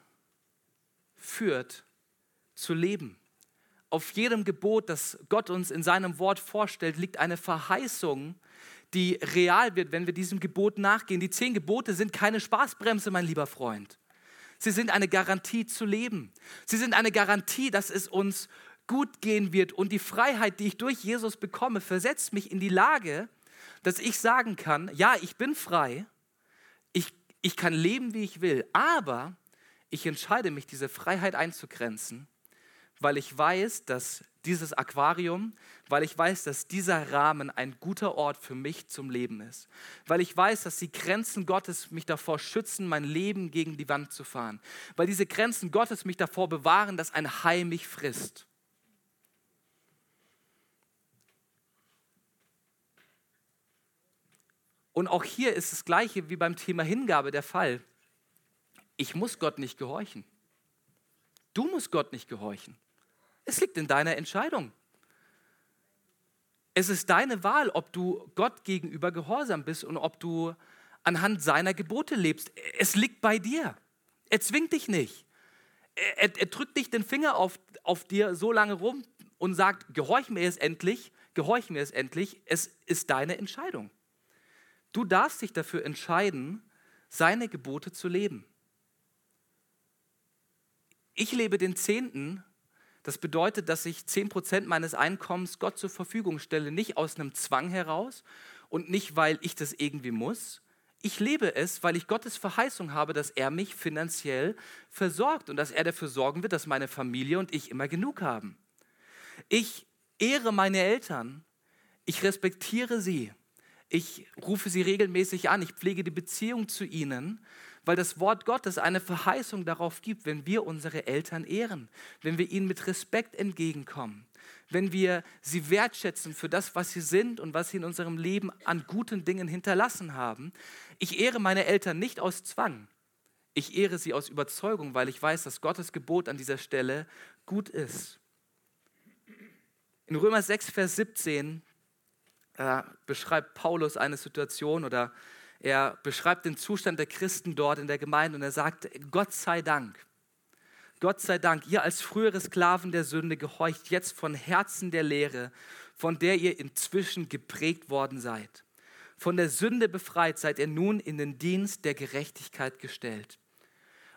[1.15, 1.85] führt
[2.55, 3.19] zu leben.
[3.91, 8.37] Auf jedem Gebot, das Gott uns in seinem Wort vorstellt, liegt eine Verheißung,
[8.95, 11.21] die real wird, wenn wir diesem Gebot nachgehen.
[11.21, 13.99] Die zehn Gebote sind keine Spaßbremse, mein lieber Freund.
[14.59, 16.33] Sie sind eine Garantie zu leben.
[16.67, 18.49] Sie sind eine Garantie, dass es uns
[18.87, 19.73] gut gehen wird.
[19.73, 23.29] Und die Freiheit, die ich durch Jesus bekomme, versetzt mich in die Lage,
[23.83, 26.07] dass ich sagen kann, ja, ich bin frei,
[26.93, 29.37] ich, ich kann leben, wie ich will, aber
[29.91, 32.29] ich entscheide mich, diese Freiheit einzugrenzen,
[33.01, 35.53] weil ich weiß, dass dieses Aquarium,
[35.89, 39.69] weil ich weiß, dass dieser Rahmen ein guter Ort für mich zum Leben ist.
[40.07, 44.13] Weil ich weiß, dass die Grenzen Gottes mich davor schützen, mein Leben gegen die Wand
[44.13, 44.61] zu fahren.
[44.97, 48.47] Weil diese Grenzen Gottes mich davor bewahren, dass ein Hai mich frisst.
[54.93, 57.83] Und auch hier ist das Gleiche wie beim Thema Hingabe der Fall.
[58.97, 60.25] Ich muss Gott nicht gehorchen.
[61.55, 62.77] Du musst Gott nicht gehorchen.
[63.45, 64.73] Es liegt in deiner Entscheidung.
[66.75, 70.55] Es ist deine Wahl, ob du Gott gegenüber gehorsam bist und ob du
[71.03, 72.53] anhand seiner Gebote lebst.
[72.79, 73.77] Es liegt bei dir.
[74.31, 75.27] Er zwingt dich nicht.
[75.95, 79.05] Er, er drückt nicht den Finger auf, auf dir so lange rum
[79.39, 82.41] und sagt, gehorch mir es endlich, gehorch mir es endlich.
[82.47, 83.91] Es ist deine Entscheidung.
[84.93, 86.63] Du darfst dich dafür entscheiden,
[87.09, 88.47] seine Gebote zu leben.
[91.15, 92.43] Ich lebe den Zehnten
[93.03, 97.69] das bedeutet, dass ich 10% meines Einkommens Gott zur Verfügung stelle, nicht aus einem Zwang
[97.69, 98.23] heraus
[98.69, 100.63] und nicht, weil ich das irgendwie muss.
[101.03, 104.55] Ich lebe es, weil ich Gottes Verheißung habe, dass er mich finanziell
[104.89, 108.57] versorgt und dass er dafür sorgen wird, dass meine Familie und ich immer genug haben.
[109.49, 109.87] Ich
[110.21, 111.45] ehre meine Eltern,
[112.05, 113.33] ich respektiere sie,
[113.89, 117.45] ich rufe sie regelmäßig an, ich pflege die Beziehung zu ihnen
[117.85, 121.89] weil das Wort Gottes eine Verheißung darauf gibt, wenn wir unsere Eltern ehren,
[122.21, 124.27] wenn wir ihnen mit Respekt entgegenkommen,
[124.71, 128.51] wenn wir sie wertschätzen für das, was sie sind und was sie in unserem Leben
[128.65, 130.53] an guten Dingen hinterlassen haben.
[130.99, 132.89] Ich ehre meine Eltern nicht aus Zwang.
[133.55, 137.07] Ich ehre sie aus Überzeugung, weil ich weiß, dass Gottes Gebot an dieser Stelle
[137.45, 138.19] gut ist.
[140.07, 141.63] In Römer 6, Vers 17
[142.55, 145.13] äh, beschreibt Paulus eine Situation oder
[145.63, 149.63] er beschreibt den Zustand der Christen dort in der Gemeinde und er sagt, Gott sei
[149.63, 149.97] Dank,
[150.99, 155.53] Gott sei Dank, ihr als frühere Sklaven der Sünde gehorcht jetzt von Herzen der Lehre,
[155.95, 158.65] von der ihr inzwischen geprägt worden seid.
[159.17, 163.39] Von der Sünde befreit seid ihr nun in den Dienst der Gerechtigkeit gestellt.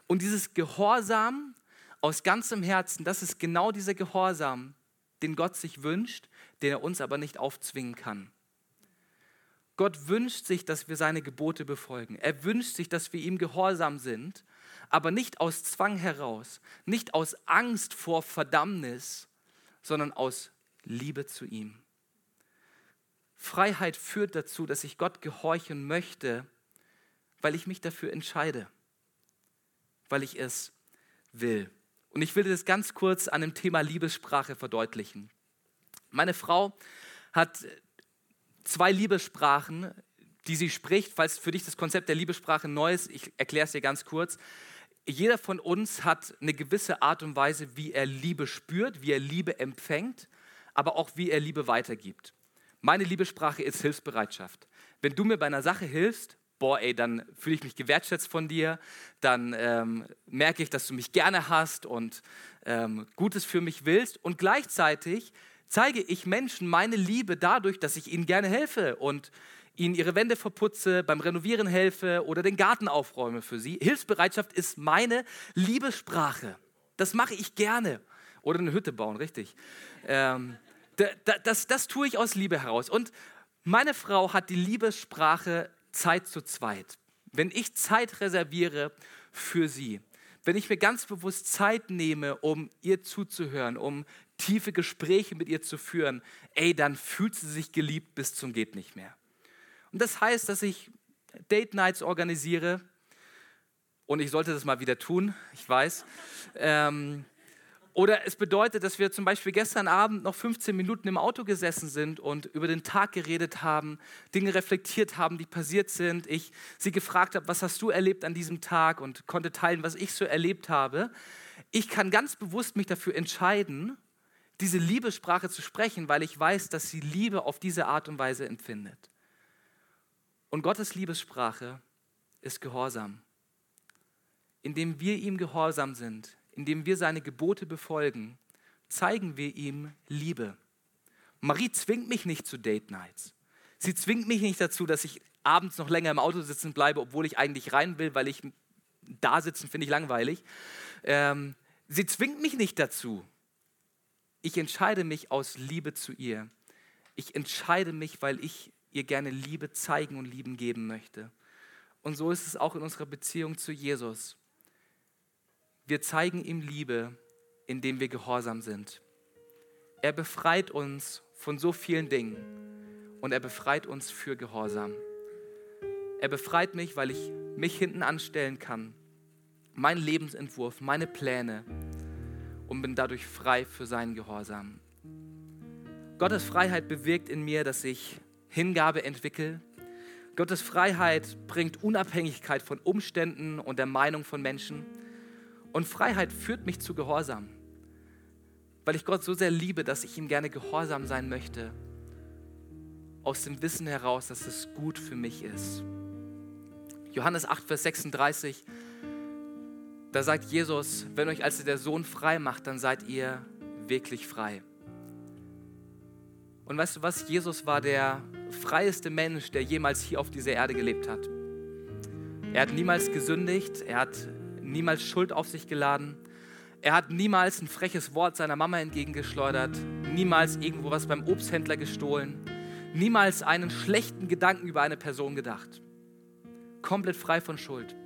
[0.08, 1.54] Und dieses Gehorsam
[2.02, 4.74] aus ganzem Herzen, das ist genau dieser Gehorsam,
[5.22, 6.28] den Gott sich wünscht,
[6.64, 8.32] den er uns aber nicht aufzwingen kann.
[9.78, 12.16] Gott wünscht sich, dass wir seine Gebote befolgen.
[12.16, 14.46] Er wünscht sich, dass wir ihm gehorsam sind,
[14.90, 19.28] aber nicht aus Zwang heraus, nicht aus Angst vor Verdammnis,
[19.82, 20.52] sondern aus
[20.84, 21.82] Liebe zu ihm.
[23.36, 26.46] Freiheit führt dazu, dass ich Gott gehorchen möchte,
[27.42, 28.68] weil ich mich dafür entscheide,
[30.10, 30.72] weil ich es
[31.34, 31.70] will.
[32.10, 35.30] Und ich will das ganz kurz an dem Thema Liebessprache verdeutlichen.
[36.12, 36.78] Meine Frau
[37.34, 37.66] hat
[38.66, 39.92] zwei Liebessprachen,
[40.48, 43.10] die sie spricht, falls für dich das Konzept der Liebessprache neu ist.
[43.10, 44.38] Ich erkläre es dir ganz kurz.
[45.08, 49.20] Jeder von uns hat eine gewisse Art und Weise, wie er Liebe spürt, wie er
[49.20, 50.28] Liebe empfängt,
[50.74, 52.34] aber auch wie er Liebe weitergibt.
[52.82, 54.68] Meine Liebessprache ist Hilfsbereitschaft.
[55.02, 58.48] Wenn du mir bei einer Sache hilfst, boah, ey, dann fühle ich mich gewertschätzt von
[58.48, 58.80] dir,
[59.22, 62.22] dann ähm, merke ich, dass du mich gerne hast und
[62.66, 65.34] ähm, Gutes für mich willst und gleichzeitig
[65.68, 69.32] zeige ich Menschen meine Liebe dadurch, dass ich ihnen gerne helfe und
[69.76, 73.78] ihnen ihre Wände verputze, beim Renovieren helfe oder den Garten aufräume für sie.
[73.82, 76.56] Hilfsbereitschaft ist meine Liebessprache.
[76.98, 78.00] Das mache ich gerne.
[78.42, 79.56] Oder eine Hütte bauen, richtig.
[80.08, 80.58] Ähm,
[80.96, 81.10] das,
[81.44, 82.90] das, das tue ich aus Liebe heraus.
[82.90, 83.12] Und
[83.64, 86.98] meine Frau hat die Liebessprache Zeit zu zweit.
[87.32, 88.92] Wenn ich Zeit reserviere
[89.32, 90.00] für sie,
[90.44, 94.06] wenn ich mir ganz bewusst Zeit nehme, um ihr zuzuhören, um
[94.38, 96.22] tiefe Gespräche mit ihr zu führen,
[96.52, 99.16] ey, dann fühlt sie sich geliebt bis zum geht nicht mehr.
[99.92, 100.92] Und das heißt, dass ich
[101.50, 102.82] Date Nights organisiere
[104.06, 106.06] und ich sollte das mal wieder tun, ich weiß.
[106.56, 107.26] Ähm,
[107.94, 111.88] oder es bedeutet, dass wir zum Beispiel gestern Abend noch 15 Minuten im Auto gesessen
[111.88, 114.00] sind und über den Tag geredet haben,
[114.36, 116.28] Dinge reflektiert haben, die passiert sind.
[116.28, 119.96] Ich sie gefragt habe, was hast du erlebt an diesem Tag und konnte teilen, was
[119.96, 121.10] ich so erlebt habe.
[121.72, 123.98] Ich kann ganz bewusst mich dafür entscheiden,
[124.62, 128.48] diese Liebessprache zu sprechen, weil ich weiß, dass sie Liebe auf diese Art und Weise
[128.48, 129.10] empfindet.
[130.50, 131.82] Und Gottes Liebessprache
[132.42, 133.22] ist Gehorsam.
[134.62, 138.38] Indem wir ihm gehorsam sind, indem wir seine Gebote befolgen,
[138.88, 140.58] zeigen wir ihm Liebe.
[141.42, 143.34] Marie zwingt mich nicht zu Date Nights.
[143.78, 147.26] Sie zwingt mich nicht dazu, dass ich abends noch länger im Auto sitzen bleibe, obwohl
[147.26, 148.42] ich eigentlich rein will, weil ich
[149.22, 150.44] da sitzen finde ich langweilig.
[151.04, 151.56] Ähm,
[151.88, 153.24] sie zwingt mich nicht dazu.
[154.46, 156.48] Ich entscheide mich aus Liebe zu ihr.
[157.16, 161.32] Ich entscheide mich, weil ich ihr gerne Liebe zeigen und Lieben geben möchte.
[162.04, 164.38] Und so ist es auch in unserer Beziehung zu Jesus.
[165.88, 167.18] Wir zeigen ihm Liebe,
[167.66, 169.02] indem wir gehorsam sind.
[170.04, 172.38] Er befreit uns von so vielen Dingen
[173.22, 174.94] und er befreit uns für Gehorsam.
[176.22, 178.94] Er befreit mich, weil ich mich hinten anstellen kann,
[179.74, 181.66] mein Lebensentwurf, meine Pläne
[182.68, 184.80] und bin dadurch frei für seinen Gehorsam.
[186.18, 189.60] Gottes Freiheit bewirkt in mir, dass ich Hingabe entwickle.
[190.36, 194.86] Gottes Freiheit bringt Unabhängigkeit von Umständen und der Meinung von Menschen.
[195.74, 197.50] Und Freiheit führt mich zu Gehorsam,
[198.86, 201.74] weil ich Gott so sehr liebe, dass ich ihm gerne gehorsam sein möchte,
[203.24, 205.84] aus dem Wissen heraus, dass es gut für mich ist.
[207.12, 208.64] Johannes 8, Vers 36,
[210.16, 213.46] da sagt Jesus, wenn euch also der Sohn frei macht, dann seid ihr
[213.86, 214.64] wirklich frei.
[216.64, 217.28] Und weißt du was?
[217.28, 221.30] Jesus war der freieste Mensch, der jemals hier auf dieser Erde gelebt hat.
[222.54, 224.30] Er hat niemals gesündigt, er hat
[224.62, 226.16] niemals Schuld auf sich geladen.
[226.82, 229.78] Er hat niemals ein freches Wort seiner Mama entgegengeschleudert,
[230.14, 232.40] niemals irgendwo was beim Obsthändler gestohlen,
[232.94, 235.82] niemals einen schlechten Gedanken über eine Person gedacht.
[236.82, 237.98] Komplett frei von Schuld,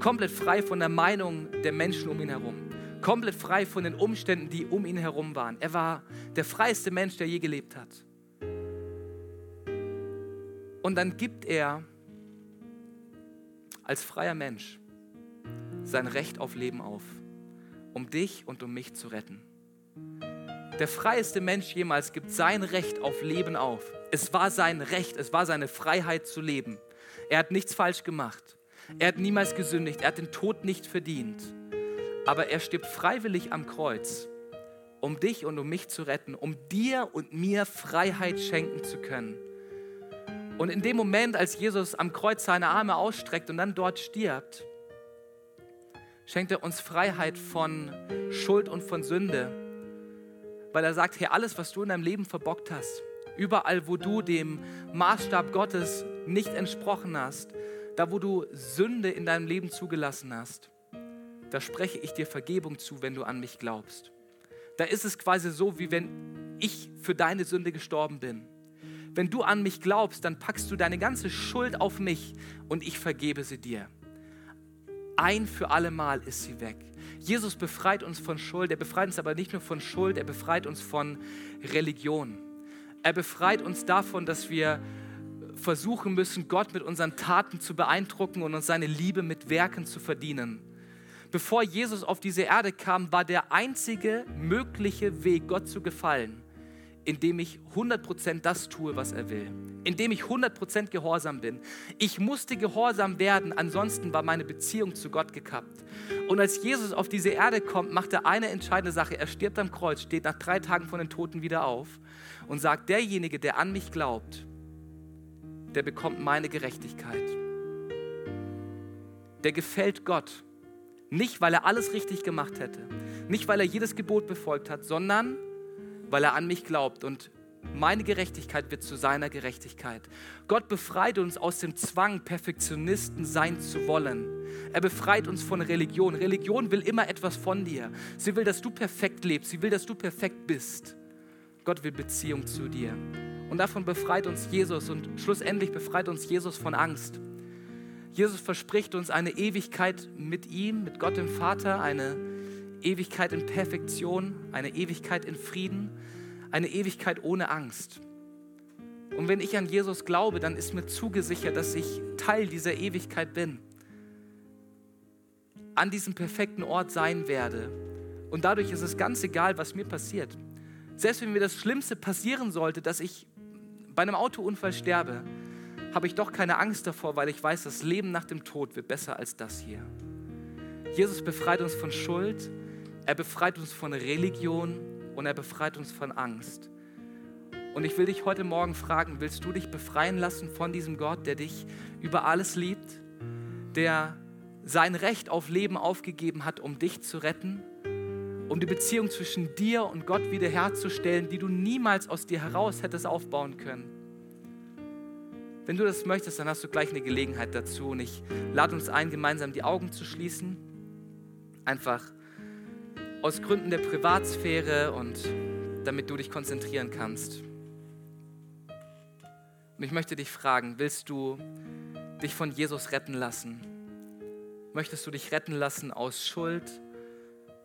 [0.00, 2.54] komplett frei von der Meinung der Menschen um ihn herum,
[3.02, 5.58] komplett frei von den Umständen, die um ihn herum waren.
[5.60, 6.02] Er war
[6.34, 7.88] der freiste Mensch, der je gelebt hat.
[10.82, 11.84] Und dann gibt er
[13.84, 14.80] als freier Mensch
[15.84, 17.02] sein Recht auf Leben auf,
[17.92, 19.42] um dich und um mich zu retten.
[20.78, 23.84] Der freieste Mensch jemals gibt sein Recht auf Leben auf.
[24.10, 26.78] Es war sein Recht, es war seine Freiheit zu leben.
[27.28, 28.56] Er hat nichts falsch gemacht.
[28.98, 30.02] Er hat niemals gesündigt.
[30.02, 31.42] Er hat den Tod nicht verdient.
[32.26, 34.28] Aber er stirbt freiwillig am Kreuz,
[35.00, 39.38] um dich und um mich zu retten, um dir und mir Freiheit schenken zu können.
[40.58, 44.66] Und in dem Moment, als Jesus am Kreuz seine Arme ausstreckt und dann dort stirbt,
[46.26, 47.90] schenkt er uns Freiheit von
[48.30, 49.50] Schuld und von Sünde,
[50.72, 53.02] weil er sagt, hey, alles, was du in deinem Leben verbockt hast,
[53.38, 54.60] überall, wo du dem
[54.92, 57.50] Maßstab Gottes nicht entsprochen hast,
[57.96, 60.70] da, wo du Sünde in deinem Leben zugelassen hast,
[61.50, 64.12] da spreche ich dir Vergebung zu, wenn du an mich glaubst.
[64.78, 68.46] Da ist es quasi so, wie wenn ich für deine Sünde gestorben bin.
[69.12, 72.34] wenn du an mich glaubst, dann packst du deine ganze Schuld auf mich
[72.68, 73.88] und ich vergebe sie dir.
[75.16, 76.76] Ein für alle Mal ist sie weg.
[77.18, 78.70] Jesus befreit uns von Schuld.
[78.70, 81.18] Er befreit uns aber nicht nur von Schuld, er befreit uns von
[81.72, 82.38] Religion.
[83.02, 84.80] Er befreit uns davon, dass wir
[85.60, 90.00] versuchen müssen, Gott mit unseren Taten zu beeindrucken und uns seine Liebe mit Werken zu
[90.00, 90.60] verdienen.
[91.30, 96.42] Bevor Jesus auf diese Erde kam, war der einzige mögliche Weg, Gott zu gefallen,
[97.04, 99.48] indem ich 100% das tue, was er will.
[99.84, 101.60] Indem ich 100% gehorsam bin.
[101.98, 105.84] Ich musste gehorsam werden, ansonsten war meine Beziehung zu Gott gekappt.
[106.28, 109.16] Und als Jesus auf diese Erde kommt, macht er eine entscheidende Sache.
[109.16, 112.00] Er stirbt am Kreuz, steht nach drei Tagen von den Toten wieder auf
[112.48, 114.44] und sagt, derjenige, der an mich glaubt,
[115.74, 117.28] der bekommt meine Gerechtigkeit.
[119.42, 120.44] Der gefällt Gott.
[121.10, 122.86] Nicht, weil er alles richtig gemacht hätte,
[123.28, 125.36] nicht, weil er jedes Gebot befolgt hat, sondern
[126.08, 127.30] weil er an mich glaubt und
[127.74, 130.02] meine Gerechtigkeit wird zu seiner Gerechtigkeit.
[130.48, 134.26] Gott befreit uns aus dem Zwang, Perfektionisten sein zu wollen.
[134.72, 136.14] Er befreit uns von Religion.
[136.14, 137.90] Religion will immer etwas von dir.
[138.16, 139.50] Sie will, dass du perfekt lebst.
[139.50, 140.96] Sie will, dass du perfekt bist.
[141.64, 142.94] Gott will Beziehung zu dir.
[143.50, 147.20] Und davon befreit uns Jesus und schlussendlich befreit uns Jesus von Angst.
[148.12, 152.16] Jesus verspricht uns eine Ewigkeit mit ihm, mit Gott dem Vater, eine
[152.80, 155.90] Ewigkeit in Perfektion, eine Ewigkeit in Frieden,
[156.50, 158.00] eine Ewigkeit ohne Angst.
[159.16, 163.34] Und wenn ich an Jesus glaube, dann ist mir zugesichert, dass ich Teil dieser Ewigkeit
[163.34, 163.58] bin,
[165.74, 167.70] an diesem perfekten Ort sein werde.
[168.30, 170.36] Und dadurch ist es ganz egal, was mir passiert.
[170.96, 173.26] Selbst wenn mir das Schlimmste passieren sollte, dass ich
[173.94, 175.22] bei einem Autounfall sterbe,
[175.94, 178.88] habe ich doch keine Angst davor, weil ich weiß, das Leben nach dem Tod wird
[178.88, 179.84] besser als das hier.
[180.94, 182.50] Jesus befreit uns von Schuld,
[183.06, 184.78] er befreit uns von Religion
[185.16, 186.70] und er befreit uns von Angst.
[187.74, 191.26] Und ich will dich heute Morgen fragen, willst du dich befreien lassen von diesem Gott,
[191.26, 191.66] der dich
[192.00, 193.00] über alles liebt,
[193.76, 194.16] der
[194.64, 197.62] sein Recht auf Leben aufgegeben hat, um dich zu retten,
[198.50, 203.06] um die Beziehung zwischen dir und Gott wiederherzustellen, die du niemals aus dir heraus hättest
[203.06, 203.84] aufbauen können?
[205.66, 208.88] Wenn du das möchtest, dann hast du gleich eine Gelegenheit dazu und ich lade uns
[208.88, 210.56] ein, gemeinsam die Augen zu schließen.
[211.64, 212.02] Einfach
[213.22, 215.20] aus Gründen der Privatsphäre und
[215.84, 217.44] damit du dich konzentrieren kannst.
[219.78, 221.38] Und ich möchte dich fragen, willst du
[222.20, 223.60] dich von Jesus retten lassen?
[224.74, 226.80] Möchtest du dich retten lassen aus Schuld?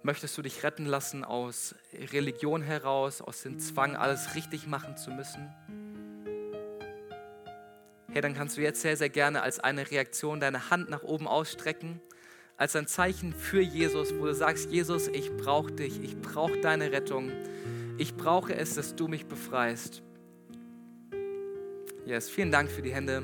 [0.06, 1.74] Möchtest du dich retten lassen aus
[2.12, 5.52] Religion heraus, aus dem Zwang, alles richtig machen zu müssen?
[8.12, 11.28] Hey, dann kannst du jetzt sehr, sehr gerne als eine Reaktion deine Hand nach oben
[11.28, 12.00] ausstrecken
[12.56, 16.92] als ein Zeichen für Jesus, wo du sagst, Jesus, ich brauche dich, ich brauche deine
[16.92, 17.32] Rettung,
[17.98, 20.04] ich brauche es, dass du mich befreist.
[22.06, 23.24] Yes, vielen Dank für die Hände.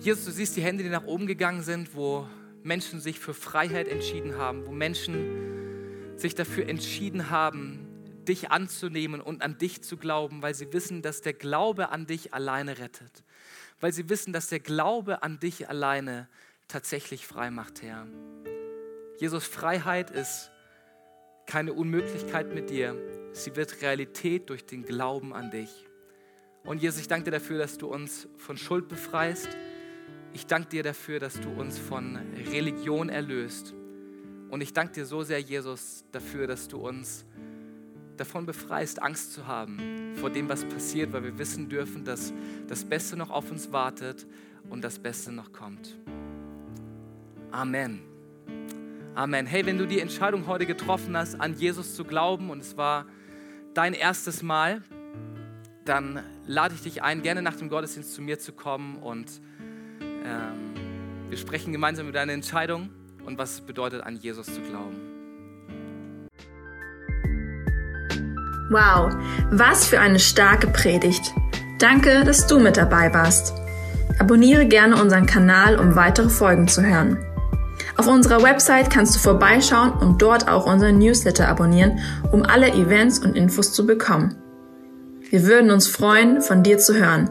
[0.00, 2.26] Jesus, du siehst die Hände, die nach oben gegangen sind, wo
[2.68, 7.86] Menschen sich für Freiheit entschieden haben, wo Menschen sich dafür entschieden haben,
[8.28, 12.34] dich anzunehmen und an dich zu glauben, weil sie wissen, dass der Glaube an dich
[12.34, 13.24] alleine rettet.
[13.80, 16.28] Weil sie wissen, dass der Glaube an dich alleine
[16.68, 18.06] tatsächlich frei macht, Herr.
[19.18, 20.50] Jesus, Freiheit ist
[21.46, 22.94] keine Unmöglichkeit mit dir.
[23.32, 25.70] Sie wird Realität durch den Glauben an dich.
[26.64, 29.48] Und Jesus, ich danke dir dafür, dass du uns von Schuld befreist.
[30.32, 32.18] Ich danke dir dafür, dass du uns von
[32.52, 33.74] Religion erlöst.
[34.50, 37.24] Und ich danke dir so sehr, Jesus, dafür, dass du uns
[38.16, 42.32] davon befreist, Angst zu haben vor dem, was passiert, weil wir wissen dürfen, dass
[42.66, 44.26] das Beste noch auf uns wartet
[44.68, 45.96] und das Beste noch kommt.
[47.50, 48.00] Amen.
[49.14, 49.46] Amen.
[49.46, 53.06] Hey, wenn du die Entscheidung heute getroffen hast, an Jesus zu glauben und es war
[53.74, 54.82] dein erstes Mal,
[55.84, 59.40] dann lade ich dich ein, gerne nach dem Gottesdienst zu mir zu kommen und
[61.28, 62.90] wir sprechen gemeinsam über deine Entscheidung
[63.26, 64.96] und was es bedeutet, an Jesus zu glauben.
[68.70, 69.14] Wow,
[69.50, 71.32] was für eine starke Predigt.
[71.78, 73.54] Danke, dass du mit dabei warst.
[74.18, 77.18] Abonniere gerne unseren Kanal, um weitere Folgen zu hören.
[77.96, 81.98] Auf unserer Website kannst du vorbeischauen und dort auch unseren Newsletter abonnieren,
[82.30, 84.36] um alle Events und Infos zu bekommen.
[85.30, 87.30] Wir würden uns freuen, von dir zu hören.